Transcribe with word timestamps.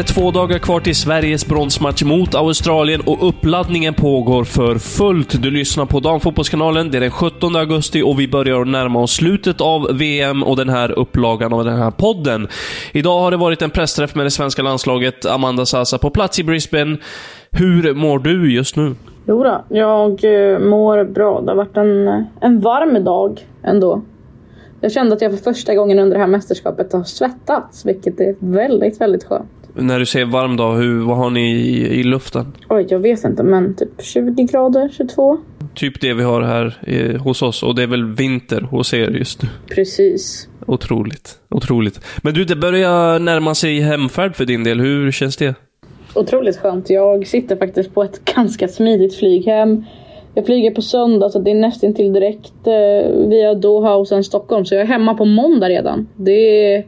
Är 0.00 0.04
två 0.04 0.30
dagar 0.30 0.58
kvar 0.58 0.80
till 0.80 0.96
Sveriges 0.96 1.46
bronsmatch 1.46 2.02
mot 2.02 2.34
Australien 2.34 3.00
och 3.06 3.28
uppladdningen 3.28 3.94
pågår 3.94 4.44
för 4.44 4.78
fullt. 4.78 5.42
Du 5.42 5.50
lyssnar 5.50 5.86
på 5.86 6.00
Damfotbollskanalen. 6.00 6.90
Det 6.90 6.98
är 6.98 7.00
den 7.00 7.10
17 7.10 7.56
augusti 7.56 8.02
och 8.02 8.20
vi 8.20 8.28
börjar 8.28 8.64
närma 8.64 9.00
oss 9.00 9.12
slutet 9.12 9.60
av 9.60 9.88
VM 9.92 10.42
och 10.42 10.56
den 10.56 10.68
här 10.68 10.98
upplagan 10.98 11.52
av 11.52 11.64
den 11.64 11.78
här 11.78 11.90
podden. 11.90 12.48
Idag 12.92 13.20
har 13.20 13.30
det 13.30 13.36
varit 13.36 13.62
en 13.62 13.70
pressträff 13.70 14.14
med 14.14 14.26
det 14.26 14.30
svenska 14.30 14.62
landslaget. 14.62 15.26
Amanda 15.26 15.66
Sasa 15.66 15.98
på 15.98 16.10
plats 16.10 16.38
i 16.38 16.44
Brisbane. 16.44 16.96
Hur 17.50 17.94
mår 17.94 18.18
du 18.18 18.52
just 18.54 18.76
nu? 18.76 18.94
Jo 19.26 19.44
då, 19.44 19.64
jag 19.68 20.10
eh, 20.24 20.58
mår 20.58 21.04
bra. 21.04 21.40
Det 21.40 21.50
har 21.50 21.56
varit 21.56 21.76
en, 21.76 22.08
eh, 22.08 22.22
en 22.40 22.60
varm 22.60 23.04
dag 23.04 23.46
ändå. 23.62 24.02
Jag 24.80 24.92
kände 24.92 25.14
att 25.14 25.22
jag 25.22 25.30
för 25.30 25.52
första 25.52 25.74
gången 25.74 25.98
under 25.98 26.16
det 26.16 26.20
här 26.20 26.30
mästerskapet 26.30 26.92
har 26.92 27.02
svettats, 27.02 27.86
vilket 27.86 28.20
är 28.20 28.34
väldigt, 28.38 29.00
väldigt 29.00 29.24
skönt. 29.24 29.59
När 29.80 29.98
du 29.98 30.06
säger 30.06 30.26
varm 30.26 30.56
dag, 30.56 30.76
hur, 30.76 31.00
vad 31.04 31.16
har 31.16 31.30
ni 31.30 31.52
i, 31.52 32.00
i 32.00 32.02
luften? 32.02 32.52
Oj, 32.68 32.86
jag 32.88 32.98
vet 32.98 33.24
inte, 33.24 33.42
men 33.42 33.74
typ 33.76 34.02
20 34.02 34.42
grader, 34.42 34.88
22. 34.96 35.38
Typ 35.74 36.00
det 36.00 36.14
vi 36.14 36.22
har 36.22 36.42
här 36.42 36.78
eh, 36.86 37.20
hos 37.20 37.42
oss 37.42 37.62
och 37.62 37.74
det 37.74 37.82
är 37.82 37.86
väl 37.86 38.04
vinter 38.04 38.60
hos 38.60 38.94
er 38.94 39.10
just 39.10 39.42
nu. 39.42 39.48
Precis. 39.74 40.48
Otroligt. 40.66 41.38
Otroligt. 41.48 42.00
Men 42.22 42.34
du, 42.34 42.44
det 42.44 42.56
börjar 42.56 43.18
närma 43.18 43.54
sig 43.54 43.80
hemfärd 43.80 44.36
för 44.36 44.44
din 44.44 44.64
del. 44.64 44.80
Hur 44.80 45.12
känns 45.12 45.36
det? 45.36 45.54
Otroligt 46.14 46.58
skönt. 46.58 46.90
Jag 46.90 47.26
sitter 47.26 47.56
faktiskt 47.56 47.94
på 47.94 48.02
ett 48.02 48.24
ganska 48.34 48.68
smidigt 48.68 49.18
flyg 49.18 49.46
hem. 49.46 49.84
Jag 50.34 50.46
flyger 50.46 50.70
på 50.70 50.82
söndag 50.82 51.30
så 51.30 51.38
det 51.38 51.50
är 51.50 51.54
nästan 51.54 51.94
till 51.94 52.12
direkt 52.12 52.66
eh, 52.66 53.28
via 53.28 53.54
Doha 53.54 53.94
och 53.94 54.08
sen 54.08 54.24
Stockholm. 54.24 54.64
Så 54.64 54.74
jag 54.74 54.82
är 54.82 54.86
hemma 54.86 55.14
på 55.14 55.24
måndag 55.24 55.68
redan. 55.68 56.08
Det 56.16 56.74
är, 56.74 56.84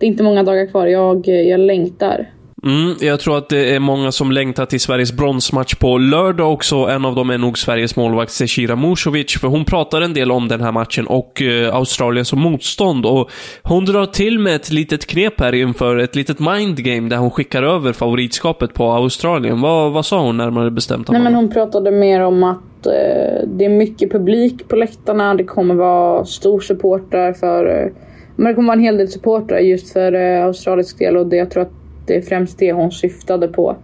det 0.00 0.06
är 0.06 0.08
inte 0.08 0.22
många 0.22 0.42
dagar 0.42 0.66
kvar. 0.66 0.86
Jag, 0.86 1.28
jag 1.28 1.60
längtar. 1.60 2.26
Mm, 2.62 2.94
jag 3.00 3.20
tror 3.20 3.38
att 3.38 3.48
det 3.48 3.74
är 3.74 3.80
många 3.80 4.12
som 4.12 4.32
längtar 4.32 4.66
till 4.66 4.80
Sveriges 4.80 5.12
bronsmatch 5.12 5.74
på 5.74 5.98
lördag 5.98 6.52
också. 6.52 6.76
En 6.76 7.04
av 7.04 7.14
dem 7.14 7.30
är 7.30 7.38
nog 7.38 7.58
Sveriges 7.58 7.96
målvakt 7.96 8.32
Zecira 8.32 8.76
Musovic, 8.76 9.38
för 9.40 9.48
hon 9.48 9.64
pratar 9.64 10.00
en 10.00 10.14
del 10.14 10.32
om 10.32 10.48
den 10.48 10.60
här 10.60 10.72
matchen 10.72 11.06
och 11.06 11.42
eh, 11.42 11.74
Australien 11.74 12.24
som 12.24 12.40
motstånd. 12.40 13.06
Och 13.06 13.30
hon 13.62 13.84
drar 13.84 14.06
till 14.06 14.38
med 14.38 14.56
ett 14.56 14.70
litet 14.70 15.06
knep 15.06 15.40
här 15.40 15.54
inför 15.54 15.96
ett 15.96 16.16
litet 16.16 16.38
mindgame 16.38 17.08
där 17.08 17.16
hon 17.16 17.30
skickar 17.30 17.62
över 17.62 17.92
favoritskapet 17.92 18.74
på 18.74 18.84
Australien. 18.84 19.60
Vad, 19.60 19.92
vad 19.92 20.06
sa 20.06 20.20
hon 20.20 20.36
närmare 20.36 20.70
bestämt? 20.70 21.10
Nej, 21.10 21.22
men 21.22 21.34
hon 21.34 21.50
pratade 21.50 21.90
mer 21.90 22.20
om 22.20 22.42
att 22.42 22.86
eh, 22.86 23.46
det 23.46 23.64
är 23.64 23.68
mycket 23.68 24.12
publik 24.12 24.68
på 24.68 24.76
läktarna. 24.76 25.34
Det 25.34 25.44
kommer 25.44 25.74
vara 25.74 26.24
stor 26.24 26.60
supporter 26.60 27.32
för... 27.32 27.82
Eh, 27.82 27.92
men 28.40 28.48
det 28.48 28.54
kommer 28.54 28.66
vara 28.66 28.76
en 28.76 28.84
hel 28.84 28.96
del 28.96 29.08
supportrar 29.08 29.58
just 29.58 29.92
för 29.92 30.12
eh, 30.12 30.44
australisk 30.44 30.98
del 30.98 31.16
och 31.16 31.26
det, 31.26 31.36
jag 31.36 31.50
tror 31.50 31.62
att 31.62 31.72
det 32.06 32.16
är 32.16 32.22
främst 32.22 32.58
det 32.58 32.72
hon 32.72 32.92
syftade 32.92 33.48
på. 33.48 33.76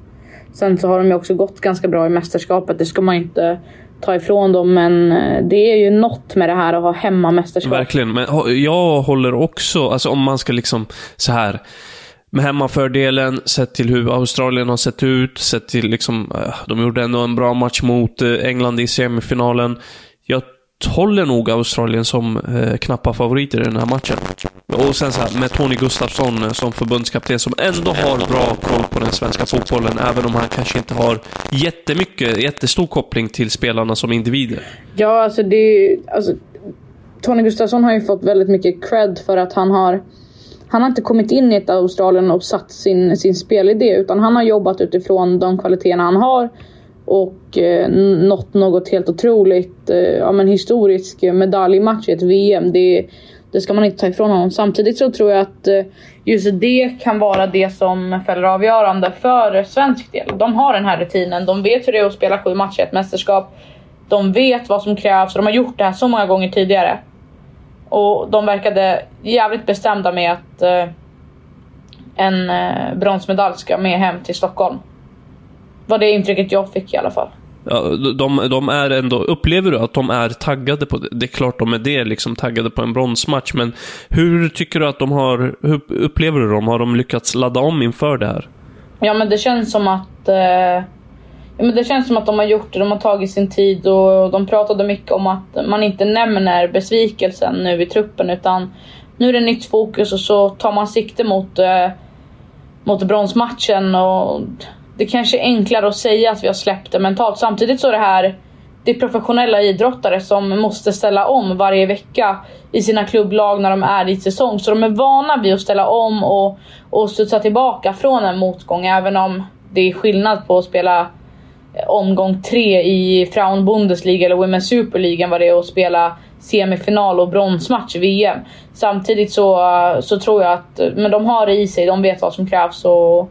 Sen 0.53 0.79
så 0.79 0.89
har 0.89 0.99
de 0.99 1.07
ju 1.07 1.15
också 1.15 1.35
gått 1.35 1.61
ganska 1.61 1.89
bra 1.89 2.07
i 2.07 2.09
mästerskapet. 2.09 2.79
Det 2.79 2.87
ska 2.87 3.03
man 3.03 3.15
inte 3.15 3.59
ta 4.01 4.15
ifrån 4.15 4.53
dem, 4.53 4.75
men 4.75 5.13
eh, 5.13 5.47
det 5.47 5.73
är 5.73 5.77
ju 5.77 5.91
något 5.91 6.37
med 6.37 6.49
det 6.49 6.55
här 6.55 6.73
att 6.73 6.83
ha 6.83 6.93
hemmamästerskap. 6.93 7.73
Verkligen, 7.73 8.13
men 8.13 8.27
jag 8.63 9.03
håller 9.03 9.35
också, 9.35 9.89
alltså 9.89 10.09
om 10.09 10.19
man 10.19 10.39
ska 10.39 10.53
liksom 10.53 10.87
så 11.17 11.33
här 11.33 11.61
med 12.31 12.45
hemmafördelen, 12.45 13.41
sett 13.45 13.75
till 13.75 13.89
hur 13.89 14.15
Australien 14.15 14.69
har 14.69 14.77
sett 14.77 15.03
ut, 15.03 15.39
sett 15.39 15.69
till 15.69 15.89
liksom, 15.89 16.33
eh, 16.35 16.55
de 16.67 16.81
gjorde 16.81 17.03
ändå 17.03 17.19
en 17.19 17.35
bra 17.35 17.55
match 17.55 17.83
mot 17.83 18.23
eh, 18.23 18.33
England 18.33 18.81
i 18.81 18.87
semifinalen. 18.87 19.79
Jag 20.25 20.43
håller 20.85 21.27
nog 21.27 21.51
Australien 21.51 22.05
som 22.05 22.37
eh, 22.37 22.77
knappa 22.77 23.13
favoriter 23.13 23.61
i 23.61 23.65
den 23.65 23.77
här 23.77 23.87
matchen. 23.87 24.17
Och 24.67 24.97
sen 24.97 25.13
så 25.13 25.21
här, 25.21 25.41
med 25.41 25.51
Tony 25.51 25.75
Gustafsson 25.75 26.43
eh, 26.43 26.51
som 26.51 26.73
förbundskapten 26.73 27.39
som 27.39 27.53
ändå 27.59 27.91
har 27.91 28.17
bra 28.17 28.57
koll 28.63 28.85
på 28.91 29.01
den 29.01 29.13
svenska 29.13 29.47
fotbollen, 29.47 29.99
även 30.11 30.25
om 30.25 30.35
han 30.35 30.49
kanske 30.49 30.79
inte 30.79 30.95
har 30.95 31.19
jättemycket, 31.53 32.43
jättestor 32.43 32.87
koppling 32.87 33.29
till 33.29 33.51
spelarna 33.51 33.95
som 33.95 34.13
individer. 34.13 34.63
Ja, 34.97 35.23
alltså 35.23 35.43
det 35.43 35.97
alltså, 36.15 36.33
Tony 37.21 37.43
Gustafsson 37.43 37.85
har 37.85 37.93
ju 37.93 38.01
fått 38.01 38.25
väldigt 38.25 38.49
mycket 38.49 38.89
cred 38.89 39.19
för 39.27 39.37
att 39.37 39.53
han 39.53 39.71
har 39.71 40.03
han 40.69 40.83
har 40.83 40.89
inte 40.89 41.03
kommit 41.03 41.33
in 41.33 41.53
i 41.53 41.57
ett 41.57 41.71
Australien 41.71 42.31
och 42.31 42.43
satt 42.43 42.71
sin, 42.71 43.17
sin 43.17 43.35
spelidé 43.35 43.97
utan 43.97 44.21
han 44.21 44.37
har 44.37 44.43
jobbat 44.43 44.81
utifrån 44.81 45.39
de 45.39 45.59
kvaliteterna 45.59 46.03
han 46.03 46.17
har 46.17 46.51
och 47.07 47.59
eh, 47.59 47.89
nått 48.29 48.55
något 48.55 48.89
helt 48.89 49.09
otroligt. 49.09 49.91
Eh, 49.91 49.97
ja, 49.97 50.33
men 50.33 50.49
historisk 50.49 51.23
eh, 51.23 51.33
medaljmatch 51.33 52.09
i 52.09 52.13
ett 52.13 52.23
VM. 52.23 52.73
Det, 52.73 53.07
det 53.53 53.61
ska 53.61 53.75
man 53.75 53.85
inte 53.85 53.99
ta 53.99 54.07
ifrån 54.07 54.31
honom. 54.31 54.51
Samtidigt 54.51 54.99
så 54.99 55.11
tror 55.13 55.31
jag 55.31 55.41
att 55.41 55.69
eh, 55.69 55.85
just 56.25 56.61
det 56.61 56.97
kan 57.01 57.19
vara 57.19 57.47
det 57.47 57.71
som 57.71 58.21
fäller 58.27 58.43
avgörande 58.43 59.13
för 59.21 59.63
svensk 59.63 60.13
del. 60.13 60.39
De 60.39 60.55
har 60.55 60.73
den 60.73 60.85
här 60.85 60.99
rutinen. 60.99 61.47
De 61.47 61.63
vet 61.63 61.89
hur 61.89 61.93
det 61.93 61.99
är 61.99 62.05
att 62.05 62.13
spela 62.13 62.39
sju 62.39 62.55
matcher 62.55 62.81
i 62.81 62.83
ett 62.83 62.93
mästerskap. 62.93 63.57
De 64.09 64.33
vet 64.33 64.69
vad 64.69 64.83
som 64.83 64.97
krävs 64.97 65.35
och 65.35 65.43
de 65.43 65.47
har 65.47 65.55
gjort 65.55 65.79
det 65.79 65.85
här 65.85 65.93
så 65.93 66.09
många 66.09 66.27
gånger 66.27 66.49
tidigare. 66.49 66.99
Och 67.89 68.31
de 68.31 68.47
verkade 68.47 69.03
jävligt 69.23 69.67
bestämda 69.67 70.13
med 70.13 70.33
att 70.33 70.63
eh, 70.63 70.85
en 72.17 72.51
eh, 72.51 72.95
bronsmedalj 72.95 73.55
ska 73.57 73.79
med 73.79 73.99
hem 73.99 74.17
till 74.25 74.35
Stockholm. 74.35 74.79
Var 75.87 75.99
det 75.99 76.11
intrycket 76.11 76.53
jag 76.53 76.73
fick 76.73 76.95
i 76.95 76.97
alla 76.97 77.11
fall. 77.11 77.29
Ja, 77.71 77.83
de, 78.19 78.49
de 78.51 78.69
är 78.69 78.91
ändå, 78.91 79.17
upplever 79.17 79.71
du 79.71 79.79
att 79.79 79.95
de 79.95 80.11
är 80.11 80.29
taggade 80.29 80.87
på 80.87 80.99
det? 80.99 81.09
Det 81.13 81.27
är 81.27 81.29
klart 81.29 81.59
de 81.59 81.73
är 81.73 81.79
det, 81.79 82.05
liksom 82.05 82.37
taggade 82.37 82.71
på 82.71 82.83
en 82.83 82.93
bronsmatch, 82.93 83.55
men 83.55 83.73
hur 84.09 84.49
tycker 84.49 84.81
du 84.81 84.87
att 84.87 84.99
de 84.99 85.13
har, 85.13 85.55
hur 85.63 85.81
upplever 85.89 86.41
du 86.41 86.51
dem? 86.51 86.69
Har 86.69 86.79
de 86.79 86.97
lyckats 86.97 87.35
ladda 87.35 87.61
om 87.61 87.83
inför 87.83 88.19
det 88.19 88.27
här? 88.27 88.49
Ja 89.01 89.15
men 89.15 89.29
det 89.29 89.39
känns 89.39 89.73
som 89.73 89.89
att 89.89 90.29
eh, 90.29 90.37
ja, 91.57 91.65
men 91.65 91.75
det 91.75 91.85
känns 91.85 92.07
som 92.07 92.17
att 92.17 92.27
de 92.27 92.39
har 92.39 92.47
gjort 92.47 92.73
det, 92.73 92.79
de 92.79 92.91
har 92.91 92.99
tagit 92.99 93.31
sin 93.31 93.51
tid 93.51 93.87
och 93.87 94.31
de 94.31 94.47
pratade 94.47 94.85
mycket 94.85 95.13
om 95.13 95.27
att 95.27 95.69
man 95.69 95.83
inte 95.83 96.05
nämner 96.05 96.69
besvikelsen 96.69 97.55
nu 97.55 97.83
i 97.83 97.87
truppen 97.87 98.31
utan 98.31 98.73
nu 99.17 99.29
är 99.29 99.33
det 99.33 99.41
nytt 99.41 99.65
fokus 99.65 100.13
och 100.13 100.21
så 100.21 100.49
tar 100.49 100.73
man 100.73 100.87
sikte 100.87 101.25
mot, 101.25 101.59
eh, 101.59 101.89
mot 102.85 103.03
bronsmatchen 103.03 103.95
och 103.95 104.41
det 104.97 105.07
kanske 105.07 105.39
är 105.39 105.43
enklare 105.43 105.89
att 105.89 105.97
säga 105.97 106.33
att 106.33 106.43
vi 106.43 106.47
har 106.47 106.55
släppt 106.55 106.93
det 106.93 106.99
mentalt. 106.99 107.39
Samtidigt 107.39 107.81
så 107.81 107.89
är 107.89 107.93
det 107.93 107.99
här 107.99 108.39
det 108.87 108.93
är 108.93 109.01
professionella 109.01 109.63
idrottare 109.63 110.21
som 110.21 110.61
måste 110.61 110.93
ställa 110.93 111.27
om 111.27 111.57
varje 111.57 111.87
vecka 111.87 112.37
i 112.73 112.83
sina 112.83 113.05
klubblag 113.05 113.61
när 113.61 113.71
de 113.71 113.83
är 113.83 114.09
i 114.09 114.17
säsong. 114.17 114.59
Så 114.59 114.71
de 114.71 114.83
är 114.83 114.89
vana 114.89 115.37
vid 115.43 115.55
att 115.55 115.61
ställa 115.61 115.89
om 115.89 116.25
och, 116.25 116.59
och 116.91 117.11
studsa 117.11 117.39
tillbaka 117.39 117.93
från 117.93 118.25
en 118.25 118.39
motgång. 118.39 118.87
Även 118.87 119.17
om 119.17 119.43
det 119.73 119.81
är 119.81 119.93
skillnad 119.93 120.47
på 120.47 120.59
att 120.59 120.65
spela 120.65 121.01
eh, 121.75 121.89
omgång 121.89 122.43
tre 122.43 122.83
i 122.83 123.27
Frauen 123.27 123.65
Bundesliga 123.65 124.27
eller 124.27 124.37
Women's 124.37 124.61
Super 124.61 124.99
League 124.99 125.25
än 125.25 125.31
vad 125.31 125.41
det 125.41 125.49
är 125.49 125.59
att 125.59 125.67
spela 125.67 126.17
semifinal 126.39 127.21
och 127.21 127.29
bronsmatch 127.29 127.97
i 127.97 127.99
VM. 127.99 128.39
Samtidigt 128.73 129.33
så, 129.33 129.61
eh, 129.61 130.01
så 130.01 130.19
tror 130.19 130.43
jag 130.43 130.53
att 130.53 130.81
eh, 130.81 130.89
men 130.97 131.11
de 131.11 131.27
har 131.27 131.47
det 131.47 131.57
i 131.57 131.67
sig, 131.67 131.87
de 131.87 132.03
vet 132.03 132.23
vad 132.23 132.35
som 132.35 132.47
krävs 132.47 132.85
och 132.85 133.31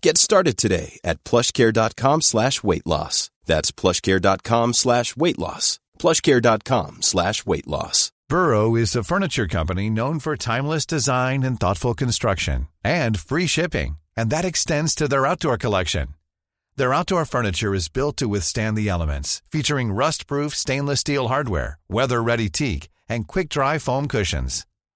Get 0.00 0.16
started 0.16 0.56
today 0.56 0.98
at 1.02 1.24
plushcare.com 1.24 2.22
slash 2.22 2.62
weight 2.62 2.86
loss. 2.86 3.30
That's 3.46 3.72
plushcare.com 3.72 4.74
slash 4.74 5.16
weight 5.16 5.38
loss. 5.38 5.80
plushcare.com 5.98 7.02
slash 7.02 7.44
weight 7.44 7.66
loss. 7.66 8.12
Burrow 8.28 8.76
is 8.76 8.94
a 8.94 9.02
furniture 9.02 9.48
company 9.48 9.88
known 9.90 10.18
for 10.20 10.36
timeless 10.36 10.84
design 10.86 11.42
and 11.42 11.58
thoughtful 11.58 11.94
construction 11.94 12.68
and 12.84 13.18
free 13.18 13.46
shipping, 13.46 13.98
and 14.16 14.30
that 14.30 14.44
extends 14.44 14.94
to 14.94 15.08
their 15.08 15.26
outdoor 15.26 15.56
collection. 15.56 16.08
Their 16.76 16.94
outdoor 16.94 17.24
furniture 17.24 17.74
is 17.74 17.88
built 17.88 18.16
to 18.18 18.28
withstand 18.28 18.76
the 18.76 18.88
elements, 18.88 19.42
featuring 19.50 19.92
rust-proof 19.92 20.54
stainless 20.54 21.00
steel 21.00 21.28
hardware, 21.28 21.78
weather-ready 21.88 22.50
teak, 22.50 22.88
and 23.08 23.26
quick-dry 23.26 23.78
foam 23.78 24.06
cushions. 24.06 24.64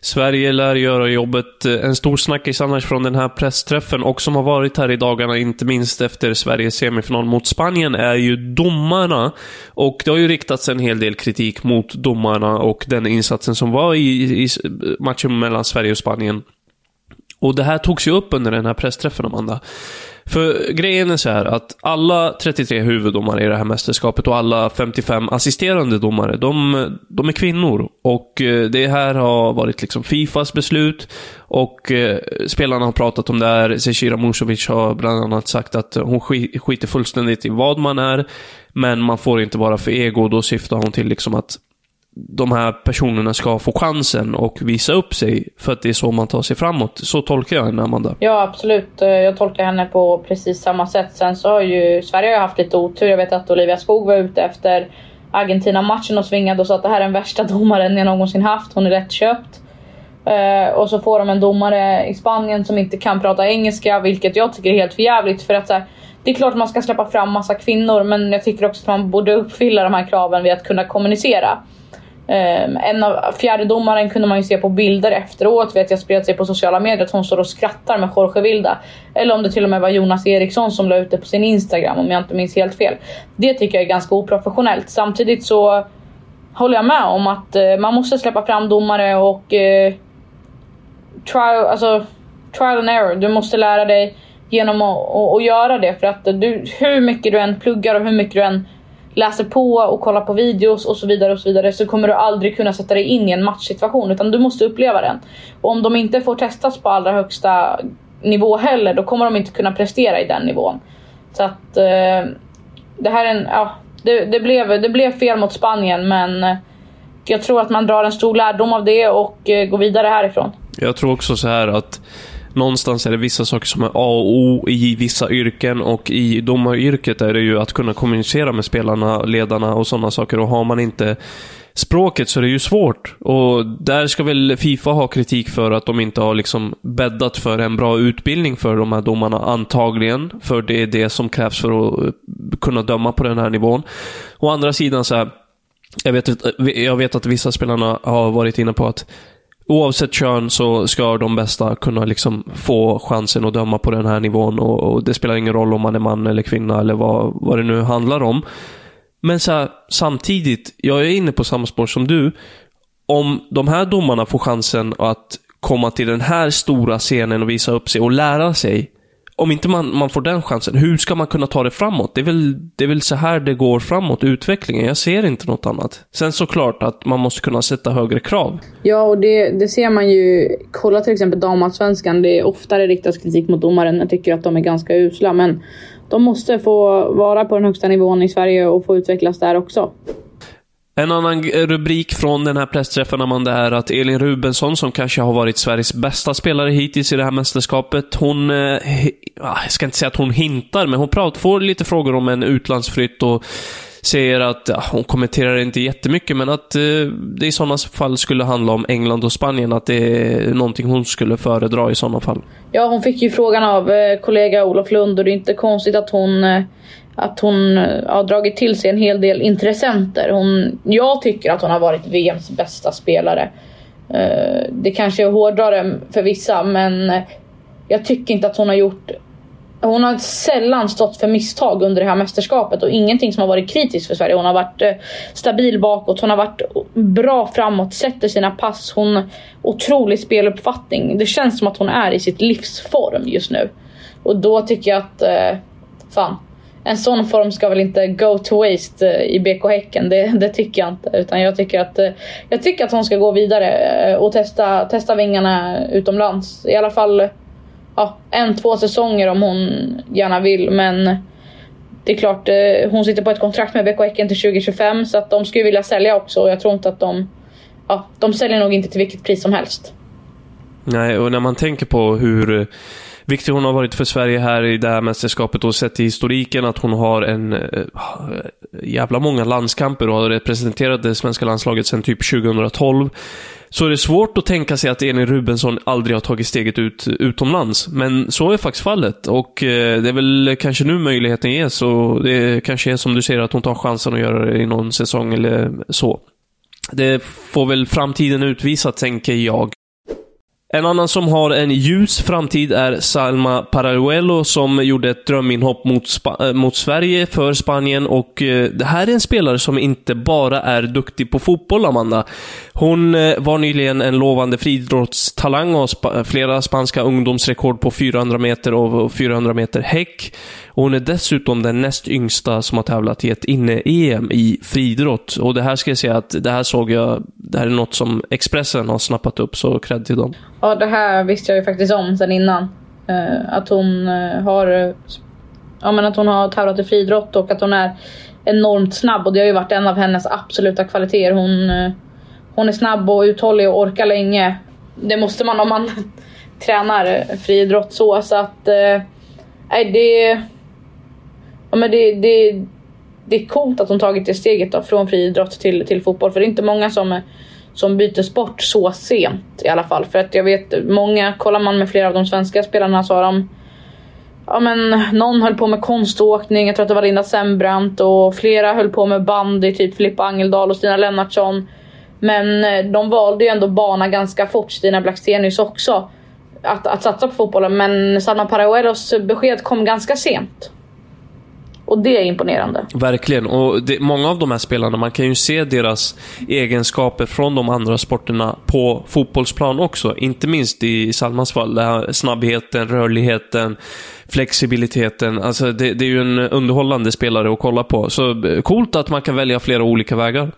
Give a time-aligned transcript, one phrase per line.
[0.00, 1.64] Sverige lär göra jobbet.
[1.64, 4.96] Eh, en stor snackis annars från den här pressträffen och som har varit här i
[4.96, 9.32] dagarna, inte minst efter Sveriges semifinal mot Spanien, är ju domarna.
[9.68, 13.70] Och det har ju riktats en hel del kritik mot domarna och den insatsen som
[13.70, 14.48] var i, i
[15.00, 16.42] matchen mellan Sverige och Spanien.
[17.38, 19.60] Och det här togs ju upp under den här pressträffen, Amanda.
[20.30, 24.70] För grejen är så här att alla 33 huvuddomare i det här mästerskapet och alla
[24.70, 27.88] 55 assisterande domare, de, de är kvinnor.
[28.02, 33.38] Och eh, det här har varit liksom Fifas beslut och eh, spelarna har pratat om
[33.38, 33.78] det här.
[33.78, 38.26] Zecira Musovic har bland annat sagt att hon skiter fullständigt i vad man är,
[38.72, 40.28] men man får inte vara för ego.
[40.28, 41.56] Då syftar hon till liksom att
[42.28, 46.12] de här personerna ska få chansen och visa upp sig för att det är så
[46.12, 46.98] man tar sig framåt.
[46.98, 48.14] Så tolkar jag henne, Amanda.
[48.18, 49.02] Ja, absolut.
[49.02, 51.12] Eh, jag tolkar henne på precis samma sätt.
[51.12, 53.06] Sen så har ju Sverige har haft lite otur.
[53.08, 54.88] Jag vet att Olivia Skog var ute efter
[55.30, 58.74] Argentina-matchen och svingade och sa att det här är den värsta domaren jag någonsin haft.
[58.74, 59.60] Hon är lättköpt.
[60.24, 64.36] Eh, och så får de en domare i Spanien som inte kan prata engelska, vilket
[64.36, 65.42] jag tycker är helt förjävligt.
[65.42, 65.84] För att så här,
[66.24, 69.10] det är klart man ska släppa fram massa kvinnor, men jag tycker också att man
[69.10, 71.58] borde uppfylla de här kraven vid att kunna kommunicera.
[72.30, 76.36] Um, en av fjärdedomaren kunde man ju se på bilder efteråt, vet jag spred sig
[76.36, 78.78] på sociala medier att hon står och skrattar med Jorge Vilda.
[79.14, 81.44] Eller om det till och med var Jonas Eriksson som la ut det på sin
[81.44, 82.94] Instagram om jag inte minns helt fel.
[83.36, 84.90] Det tycker jag är ganska oprofessionellt.
[84.90, 85.84] Samtidigt så
[86.54, 89.94] håller jag med om att uh, man måste släppa fram domare och uh,
[91.32, 92.04] trial, alltså,
[92.58, 93.14] trial and error.
[93.14, 94.14] Du måste lära dig
[94.50, 98.12] genom att, att göra det för att du, hur mycket du än pluggar och hur
[98.12, 98.66] mycket du än
[99.14, 102.14] läser på och kollar på videos och så vidare och så vidare så kommer du
[102.14, 105.20] aldrig kunna sätta dig in i en matchsituation utan du måste uppleva den.
[105.60, 107.80] Och om de inte får testas på allra högsta
[108.22, 110.80] nivå heller då kommer de inte kunna prestera i den nivån.
[111.32, 112.30] Så att eh,
[112.98, 116.56] det här är en, ja, det, det, blev, det blev fel mot Spanien men eh,
[117.24, 120.50] jag tror att man drar en stor lärdom av det och eh, går vidare härifrån.
[120.78, 122.00] Jag tror också så här att
[122.54, 126.40] någonstans är det vissa saker som är A och O i vissa yrken och i
[126.40, 130.64] domaryrket är det ju att kunna kommunicera med spelarna, ledarna och sådana saker och har
[130.64, 131.16] man inte
[131.74, 133.16] språket så är det ju svårt.
[133.20, 137.58] Och där ska väl Fifa ha kritik för att de inte har liksom bäddat för
[137.58, 140.32] en bra utbildning för de här domarna, antagligen.
[140.40, 142.12] För det är det som krävs för att eh,
[142.60, 143.82] kunna döma på den här nivån.
[144.38, 145.30] Å andra sidan så här,
[146.04, 146.28] jag vet,
[146.58, 149.06] jag vet att vissa spelarna har varit inne på att
[149.70, 154.20] Oavsett kön så ska de bästa kunna liksom få chansen att döma på den här
[154.20, 157.38] nivån och, och det spelar ingen roll om man är man eller kvinna eller vad,
[157.40, 158.42] vad det nu handlar om.
[159.20, 162.32] Men så här, samtidigt, jag är inne på samma spår som du.
[163.06, 167.72] Om de här domarna får chansen att komma till den här stora scenen och visa
[167.72, 168.90] upp sig och lära sig.
[169.40, 172.14] Om inte man, man får den chansen, hur ska man kunna ta det framåt?
[172.14, 174.86] Det är, väl, det är väl så här det går framåt, utvecklingen.
[174.86, 176.04] Jag ser inte något annat.
[176.14, 178.58] Sen såklart att man måste kunna sätta högre krav.
[178.82, 180.48] Ja, och det, det ser man ju.
[180.70, 182.22] Kolla till exempel damallsvenskan.
[182.22, 183.96] Det är oftare riktas kritik mot domaren.
[183.96, 185.62] Jag tycker att de är ganska usla, men
[186.08, 186.74] de måste få
[187.12, 189.90] vara på den högsta nivån i Sverige och få utvecklas där också.
[191.00, 195.32] En annan rubrik från den här pressträffen, Amanda, är att Elin Rubensson, som kanske har
[195.32, 198.50] varit Sveriges bästa spelare hittills i det här mästerskapet, hon...
[198.50, 198.78] Eh,
[199.40, 202.28] ah, jag ska inte säga att hon hintar, men hon pratar, får lite frågor om
[202.28, 203.44] en utlandsflytt och
[204.02, 206.80] säger att, ja, hon kommenterar inte jättemycket, men att eh,
[207.36, 211.04] det i sådana fall skulle handla om England och Spanien, att det är någonting hon
[211.04, 212.42] skulle föredra i sådana fall.
[212.72, 215.96] Ja, hon fick ju frågan av eh, kollega Olof Lund och det är inte konstigt
[215.96, 216.62] att hon eh,
[217.14, 220.30] att hon eh, har dragit till sig en hel del intressenter.
[220.30, 223.50] Hon, jag tycker att hon har varit VMs bästa spelare.
[224.08, 227.22] Eh, det kanske är hårdare för vissa men eh,
[227.88, 229.10] jag tycker inte att hon har gjort
[229.80, 233.70] hon har sällan stått för misstag under det här mästerskapet och ingenting som har varit
[233.70, 234.34] kritiskt för Sverige.
[234.34, 234.92] Hon har varit eh,
[235.34, 236.62] stabil bakåt, hon har varit
[236.94, 238.92] bra framåt, sätter sina pass.
[238.96, 239.30] Hon
[239.62, 241.18] otrolig speluppfattning.
[241.18, 243.68] Det känns som att hon är i sitt livsform just nu.
[244.22, 245.58] Och då tycker jag att, eh,
[246.14, 246.36] fan.
[246.84, 250.08] En sån form ska väl inte go to waste eh, i BK Häcken.
[250.08, 251.10] Det, det, tycker jag inte.
[251.12, 252.10] Utan jag tycker att, eh,
[252.48, 256.66] jag tycker att hon ska gå vidare och testa, testa vingarna utomlands.
[256.66, 257.28] I alla fall
[258.00, 259.68] ja, en, två säsonger om hon
[260.12, 260.70] gärna vill.
[260.70, 261.04] Men
[262.04, 265.18] det är klart, eh, hon sitter på ett kontrakt med BK Häcken till 2025 så
[265.18, 266.40] att de skulle vilja sälja också.
[266.40, 267.30] Och jag tror inte att de...
[267.88, 269.94] Ja, de säljer nog inte till vilket pris som helst.
[270.84, 272.66] Nej, och när man tänker på hur
[273.30, 276.64] viktig hon har varit för Sverige här i det här mästerskapet och sett i historiken
[276.64, 277.60] att hon har en äh,
[278.82, 283.10] jävla många landskamper och har representerat det svenska landslaget sedan typ 2012
[283.72, 287.08] så är det svårt att tänka sig att Elin Rubensson aldrig har tagit steget ut
[287.08, 287.88] utomlands.
[287.88, 292.24] Men så är faktiskt fallet och eh, det är väl kanske nu möjligheten ges och
[292.24, 294.92] det kanske är som du säger att hon tar chansen att göra det i någon
[294.92, 296.20] säsong eller så.
[296.92, 299.72] Det får väl framtiden utvisa, tänker jag.
[300.72, 306.08] En annan som har en ljus framtid är Salma Paraluelo som gjorde ett dröminhopp mot,
[306.16, 310.14] Sp eh, mot Sverige för Spanien och eh, det här är en spelare som inte
[310.14, 312.24] bara är duktig på fotboll, Amanda.
[312.72, 318.74] Hon eh, var nyligen en lovande friidrottstalang och sp flera spanska ungdomsrekord på 400 meter
[318.74, 320.34] och 400 meter häck.
[320.68, 325.36] Och hon är dessutom den näst yngsta som har tävlat i ett inne-EM i friidrott.
[325.36, 327.94] Och det här ska jag säga att det här såg jag, det här är något
[327.94, 330.34] som Expressen har snappat upp, så cred till dem.
[330.60, 332.68] Ja, det här visste jag ju faktiskt om sen innan.
[333.06, 334.94] Eh, att hon eh, har
[335.80, 337.90] ja, men att hon har tävlat i friidrott och att hon är
[338.44, 341.32] enormt snabb och det har ju varit en av hennes absoluta kvaliteter.
[341.32, 341.90] Hon, eh,
[342.54, 344.56] hon är snabb och uthållig och orkar länge.
[344.94, 345.88] Det måste man om man
[346.66, 348.22] tränar friidrott så.
[348.22, 348.68] Så att...
[349.70, 350.40] Nej, det
[351.70, 352.64] ja, men det, det,
[353.24, 356.32] det är coolt att hon tagit det steget då, från friidrott till, till fotboll.
[356.32, 357.20] För det är inte många som,
[357.74, 360.04] som byter sport så sent i alla fall.
[360.04, 363.22] För att jag vet många, kollar man med flera av de svenska spelarna så har
[363.22, 363.48] de
[364.46, 368.34] Ja men någon höll på med konståkning, jag tror att det var Linda Sembrant och
[368.34, 371.68] flera höll på med bandy, typ Filippa Angeldal och Stina Lennartsson.
[372.20, 376.10] Men eh, de valde ju ändå bana ganska fort, Stina Blackstenius också.
[376.62, 380.70] Att, att satsa på fotbollen, men Salma Paraguelos besked kom ganska sent.
[381.90, 382.86] Och det är imponerande.
[382.94, 383.46] Verkligen.
[383.46, 386.14] Och det, många av de här spelarna, man kan ju se deras
[386.48, 390.16] egenskaper från de andra sporterna på fotbollsplan också.
[390.16, 391.78] Inte minst i Salmans fall.
[391.78, 393.76] Här snabbheten, rörligheten,
[394.28, 395.42] flexibiliteten.
[395.42, 398.10] Alltså det, det är ju en underhållande spelare att kolla på.
[398.10, 400.52] Så eh, coolt att man kan välja flera olika vägar.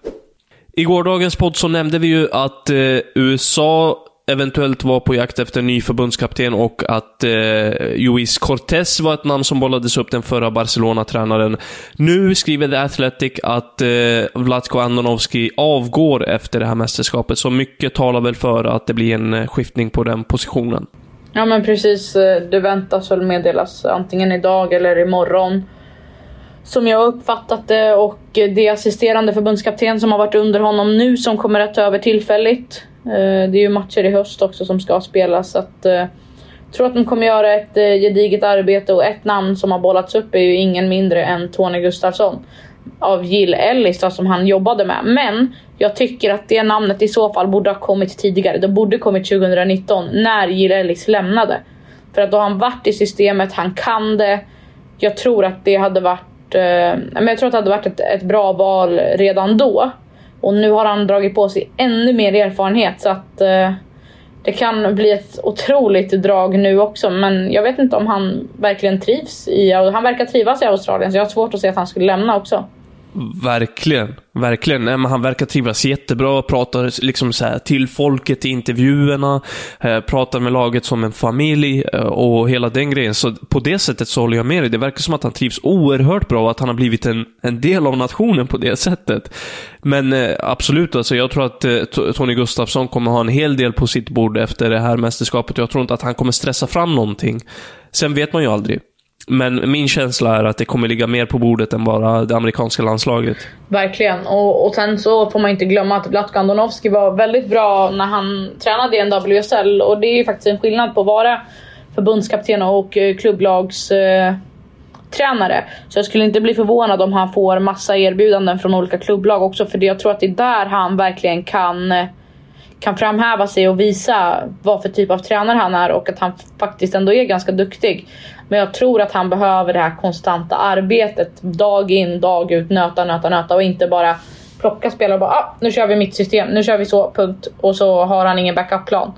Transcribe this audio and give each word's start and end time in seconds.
I 0.72 0.84
gårdagens 0.84 1.36
podd 1.36 1.56
så 1.56 1.68
nämnde 1.68 1.98
vi 1.98 2.06
ju 2.06 2.28
att 2.32 2.70
eh, 2.70 2.76
USA 3.14 3.98
eventuellt 4.26 4.84
var 4.84 5.00
på 5.00 5.14
jakt 5.14 5.38
efter 5.38 5.60
en 5.60 5.66
ny 5.66 5.80
förbundskapten 5.80 6.54
och 6.54 6.82
att 6.88 7.24
eh, 7.24 7.30
Luis 7.96 8.38
Cortés 8.38 9.00
var 9.00 9.14
ett 9.14 9.24
namn 9.24 9.44
som 9.44 9.60
bollades 9.60 9.96
upp, 9.96 10.10
den 10.10 10.22
förra 10.22 10.50
Barcelona-tränaren. 10.50 11.56
Nu 11.96 12.34
skriver 12.34 12.68
The 12.68 12.76
Athletic 12.76 13.32
att 13.42 13.80
eh, 13.80 13.88
Vlatko 14.34 14.78
Andonovski 14.78 15.50
avgår 15.56 16.28
efter 16.28 16.60
det 16.60 16.66
här 16.66 16.74
mästerskapet, 16.74 17.38
så 17.38 17.50
mycket 17.50 17.94
talar 17.94 18.20
väl 18.20 18.34
för 18.34 18.64
att 18.64 18.86
det 18.86 18.94
blir 18.94 19.14
en 19.14 19.34
eh, 19.34 19.46
skiftning 19.46 19.90
på 19.90 20.04
den 20.04 20.24
positionen. 20.24 20.86
Ja 21.32 21.44
men 21.44 21.64
precis, 21.64 22.16
eh, 22.16 22.42
det 22.42 22.60
väntas 22.60 23.10
väl 23.10 23.22
meddelas 23.22 23.84
antingen 23.84 24.32
idag 24.32 24.72
eller 24.72 24.98
imorgon. 24.98 25.62
Som 26.64 26.88
jag 26.88 26.98
har 26.98 27.06
uppfattat 27.06 27.68
det 27.68 27.94
och 27.94 28.38
eh, 28.38 28.50
det 28.54 28.68
assisterande 28.68 29.32
förbundskapten 29.32 30.00
som 30.00 30.12
har 30.12 30.18
varit 30.18 30.34
under 30.34 30.60
honom 30.60 30.98
nu 30.98 31.16
som 31.16 31.36
kommer 31.36 31.60
att 31.60 31.74
ta 31.74 31.80
över 31.80 31.98
tillfälligt. 31.98 32.82
Eh, 33.06 33.50
det 33.50 33.58
är 33.58 33.62
ju 33.62 33.68
matcher 33.68 34.04
i 34.04 34.10
höst 34.10 34.42
också 34.42 34.64
som 34.64 34.80
ska 34.80 35.00
spelas. 35.00 35.50
Så 35.50 35.58
att, 35.58 35.86
jag 36.72 36.76
tror 36.76 36.86
att 36.86 36.94
de 36.94 37.04
kommer 37.04 37.26
göra 37.26 37.54
ett 37.54 37.76
eh, 37.76 37.82
gediget 37.82 38.42
arbete 38.42 38.92
och 38.92 39.04
ett 39.04 39.24
namn 39.24 39.56
som 39.56 39.72
har 39.72 39.78
bollats 39.78 40.14
upp 40.14 40.34
är 40.34 40.38
ju 40.38 40.56
ingen 40.56 40.88
mindre 40.88 41.24
än 41.24 41.50
Tony 41.50 41.80
Gustafsson. 41.80 42.46
Av 42.98 43.24
Jill 43.24 43.54
Ellis 43.54 44.00
då, 44.00 44.10
som 44.10 44.26
han 44.26 44.46
jobbade 44.46 44.84
med. 44.84 45.04
Men 45.04 45.54
jag 45.78 45.96
tycker 45.96 46.34
att 46.34 46.48
det 46.48 46.62
namnet 46.62 47.02
i 47.02 47.08
så 47.08 47.32
fall 47.32 47.48
borde 47.48 47.70
ha 47.70 47.78
kommit 47.78 48.18
tidigare. 48.18 48.58
Det 48.58 48.68
borde 48.68 48.98
kommit 48.98 49.28
2019 49.28 50.08
när 50.12 50.48
Jill 50.48 50.72
Ellis 50.72 51.08
lämnade. 51.08 51.60
För 52.14 52.22
att 52.22 52.30
då 52.30 52.36
har 52.36 52.44
han 52.44 52.58
varit 52.58 52.86
i 52.86 52.92
systemet, 52.92 53.52
han 53.52 53.74
kan 53.74 54.16
det. 54.16 54.40
Jag 54.98 55.16
tror 55.16 55.44
att 55.44 55.64
det 55.64 55.76
hade 55.76 56.00
varit, 56.00 56.54
men 57.12 57.26
jag 57.26 57.38
tror 57.38 57.46
att 57.46 57.52
det 57.52 57.58
hade 57.58 57.70
varit 57.70 57.86
ett, 57.86 58.00
ett 58.00 58.22
bra 58.22 58.52
val 58.52 58.98
redan 58.98 59.58
då. 59.58 59.90
Och 60.42 60.54
nu 60.54 60.70
har 60.70 60.84
han 60.84 61.06
dragit 61.06 61.34
på 61.34 61.48
sig 61.48 61.70
ännu 61.76 62.12
mer 62.12 62.34
erfarenhet 62.34 63.00
så 63.00 63.08
att 63.08 63.40
eh, 63.40 63.72
det 64.42 64.52
kan 64.52 64.94
bli 64.94 65.10
ett 65.10 65.38
otroligt 65.42 66.22
drag 66.22 66.58
nu 66.58 66.80
också. 66.80 67.10
Men 67.10 67.52
jag 67.52 67.62
vet 67.62 67.78
inte 67.78 67.96
om 67.96 68.06
han 68.06 68.48
verkligen 68.56 69.00
trivs 69.00 69.48
i... 69.48 69.72
Han 69.72 70.02
verkar 70.02 70.24
trivas 70.24 70.62
i 70.62 70.64
Australien 70.64 71.12
så 71.12 71.18
jag 71.18 71.24
har 71.24 71.30
svårt 71.30 71.54
att 71.54 71.60
se 71.60 71.68
att 71.68 71.76
han 71.76 71.86
skulle 71.86 72.06
lämna 72.06 72.36
också. 72.36 72.64
Verkligen. 73.42 74.14
Verkligen. 74.34 74.84
Nej, 74.84 74.96
men 74.96 75.10
han 75.10 75.22
verkar 75.22 75.46
trivas 75.46 75.84
jättebra, 75.84 76.42
pratar 76.42 77.04
liksom 77.04 77.32
så 77.32 77.44
här 77.44 77.58
till 77.58 77.88
folket 77.88 78.44
i 78.44 78.48
intervjuerna, 78.48 79.40
eh, 79.80 80.00
pratar 80.00 80.40
med 80.40 80.52
laget 80.52 80.84
som 80.84 81.04
en 81.04 81.12
familj 81.12 81.84
eh, 81.92 82.00
och 82.00 82.50
hela 82.50 82.68
den 82.68 82.90
grejen. 82.90 83.14
Så 83.14 83.32
på 83.34 83.60
det 83.60 83.78
sättet 83.78 84.08
så 84.08 84.20
håller 84.20 84.36
jag 84.36 84.46
med 84.46 84.62
dig. 84.62 84.70
Det 84.70 84.78
verkar 84.78 84.98
som 84.98 85.14
att 85.14 85.22
han 85.22 85.32
trivs 85.32 85.60
oerhört 85.62 86.28
bra 86.28 86.44
och 86.44 86.50
att 86.50 86.60
han 86.60 86.68
har 86.68 86.76
blivit 86.76 87.06
en, 87.06 87.24
en 87.42 87.60
del 87.60 87.86
av 87.86 87.96
nationen 87.96 88.46
på 88.46 88.56
det 88.56 88.76
sättet. 88.76 89.34
Men 89.82 90.12
eh, 90.12 90.30
absolut, 90.38 90.96
alltså, 90.96 91.16
jag 91.16 91.30
tror 91.30 91.46
att 91.46 91.64
eh, 91.64 91.84
Tony 92.14 92.34
Gustafsson 92.34 92.88
kommer 92.88 93.10
ha 93.10 93.20
en 93.20 93.28
hel 93.28 93.56
del 93.56 93.72
på 93.72 93.86
sitt 93.86 94.10
bord 94.10 94.36
efter 94.36 94.70
det 94.70 94.80
här 94.80 94.96
mästerskapet. 94.96 95.58
Jag 95.58 95.70
tror 95.70 95.82
inte 95.82 95.94
att 95.94 96.02
han 96.02 96.14
kommer 96.14 96.32
stressa 96.32 96.66
fram 96.66 96.94
någonting. 96.94 97.40
Sen 97.92 98.14
vet 98.14 98.32
man 98.32 98.42
ju 98.42 98.48
aldrig. 98.48 98.80
Men 99.28 99.70
min 99.70 99.88
känsla 99.88 100.36
är 100.36 100.44
att 100.44 100.58
det 100.58 100.64
kommer 100.64 100.88
ligga 100.88 101.06
mer 101.06 101.26
på 101.26 101.38
bordet 101.38 101.72
än 101.72 101.84
bara 101.84 102.24
det 102.24 102.36
amerikanska 102.36 102.82
landslaget. 102.82 103.36
Verkligen. 103.68 104.26
Och, 104.26 104.66
och 104.66 104.74
sen 104.74 104.98
så 104.98 105.30
får 105.30 105.40
man 105.40 105.50
inte 105.50 105.64
glömma 105.64 105.96
att 105.96 106.06
Vlatko 106.06 106.38
Andonovski 106.38 106.88
var 106.88 107.10
väldigt 107.10 107.48
bra 107.48 107.90
när 107.90 108.06
han 108.06 108.50
tränade 108.58 108.96
i 108.96 109.04
NWSL. 109.04 109.82
Och 109.82 110.00
det 110.00 110.06
är 110.06 110.16
ju 110.16 110.24
faktiskt 110.24 110.46
en 110.46 110.58
skillnad 110.58 110.94
på 110.94 111.00
att 111.00 111.06
vara 111.06 111.40
förbundskapten 111.94 112.62
och 112.62 112.92
klubblagstränare. 113.20 114.38
eh. 115.20 115.58
eh 115.58 115.64
så 115.88 115.98
jag 115.98 116.06
skulle 116.06 116.24
inte 116.24 116.40
bli 116.40 116.54
förvånad 116.54 117.02
om 117.02 117.12
han 117.12 117.32
får 117.32 117.58
massa 117.58 117.96
erbjudanden 117.96 118.58
från 118.58 118.74
olika 118.74 118.98
klubblag 118.98 119.42
också. 119.42 119.66
För 119.66 119.84
jag 119.84 119.98
tror 119.98 120.12
att 120.12 120.20
det 120.20 120.26
är 120.26 120.30
där 120.30 120.66
han 120.66 120.96
verkligen 120.96 121.42
kan 121.42 121.92
eh, 121.92 122.06
kan 122.82 122.96
framhäva 122.96 123.46
sig 123.46 123.68
och 123.68 123.80
visa 123.80 124.48
vad 124.62 124.82
för 124.82 124.88
typ 124.88 125.10
av 125.10 125.18
tränare 125.18 125.58
han 125.58 125.74
är 125.74 125.90
och 125.90 126.08
att 126.08 126.18
han 126.18 126.32
faktiskt 126.58 126.94
ändå 126.94 127.12
är 127.12 127.24
ganska 127.24 127.52
duktig. 127.52 128.06
Men 128.52 128.60
jag 128.60 128.74
tror 128.74 129.00
att 129.00 129.12
han 129.12 129.30
behöver 129.30 129.72
det 129.72 129.78
här 129.78 129.96
konstanta 130.00 130.56
arbetet 130.56 131.42
dag 131.42 131.90
in, 131.90 132.20
dag 132.20 132.52
ut, 132.52 132.70
nöta, 132.70 133.04
nöta, 133.04 133.28
nöta 133.28 133.54
och 133.54 133.62
inte 133.62 133.86
bara 133.86 134.16
plocka 134.60 134.90
spelare 134.90 135.14
och 135.14 135.20
bara 135.20 135.30
ah, 135.30 135.54
nu 135.60 135.70
kör 135.70 135.86
vi 135.86 135.96
mitt 135.96 136.14
system, 136.14 136.48
nu 136.48 136.62
kör 136.62 136.78
vi 136.78 136.84
så, 136.84 137.10
punkt. 137.10 137.48
Och 137.60 137.76
så 137.76 138.04
har 138.04 138.26
han 138.26 138.38
ingen 138.38 138.54
backup-plan. 138.54 139.12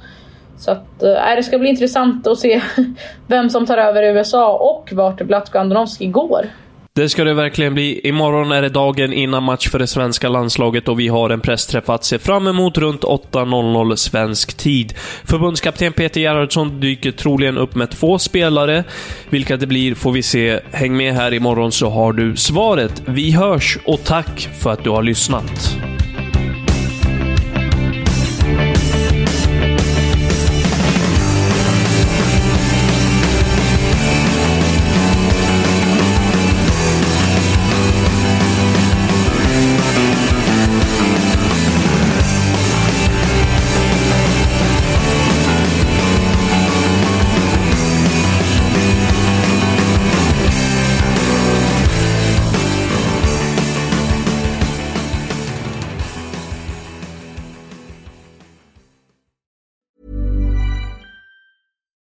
Så 0.59 0.71
att, 0.71 1.03
äh, 1.03 1.37
det 1.37 1.43
ska 1.43 1.59
bli 1.59 1.69
intressant 1.69 2.27
att 2.27 2.39
se 2.39 2.61
vem 3.27 3.51
som 3.51 3.67
tar 3.67 3.79
över 3.79 4.03
USA 4.03 4.57
och 4.57 4.93
vart 4.93 5.23
Blatko 5.23 5.59
Andonovski 5.59 6.07
går. 6.07 6.47
Det 6.97 7.09
ska 7.09 7.25
det 7.25 7.35
verkligen 7.35 7.75
bli. 7.75 8.01
Imorgon 8.05 8.53
är 8.53 8.63
det 8.63 8.69
dagen 8.69 9.13
innan 9.13 9.43
match 9.43 9.69
för 9.69 9.79
det 9.79 9.87
svenska 9.87 10.29
landslaget 10.29 10.89
och 10.89 11.01
vi 11.01 11.09
har 11.09 11.31
en 11.31 11.41
pressträff 11.41 11.89
att 11.89 12.05
se 12.05 12.19
fram 12.19 12.47
emot 12.47 12.79
runt 12.79 13.03
8.00 13.03 13.97
svensk 13.97 14.57
tid. 14.57 14.95
Förbundskapten 15.25 15.93
Peter 15.93 16.21
Gerhardsson 16.21 16.81
dyker 16.81 17.13
troligen 17.13 17.59
upp 17.59 17.75
med 17.75 17.91
två 17.91 18.19
spelare. 18.19 18.85
Vilka 19.31 19.57
det 19.57 19.67
blir 19.67 19.95
får 19.95 20.13
vi 20.13 20.23
se. 20.23 20.61
Häng 20.73 20.97
med 20.97 21.15
här 21.15 21.35
imorgon 21.35 21.73
så 21.73 21.91
har 21.91 22.13
du 22.13 22.37
svaret. 22.37 23.03
Vi 23.07 23.31
hörs 23.31 23.79
och 23.85 24.05
tack 24.05 24.49
för 24.61 24.71
att 24.71 24.85
du 24.85 24.91
har 24.91 25.03
lyssnat. 25.03 25.77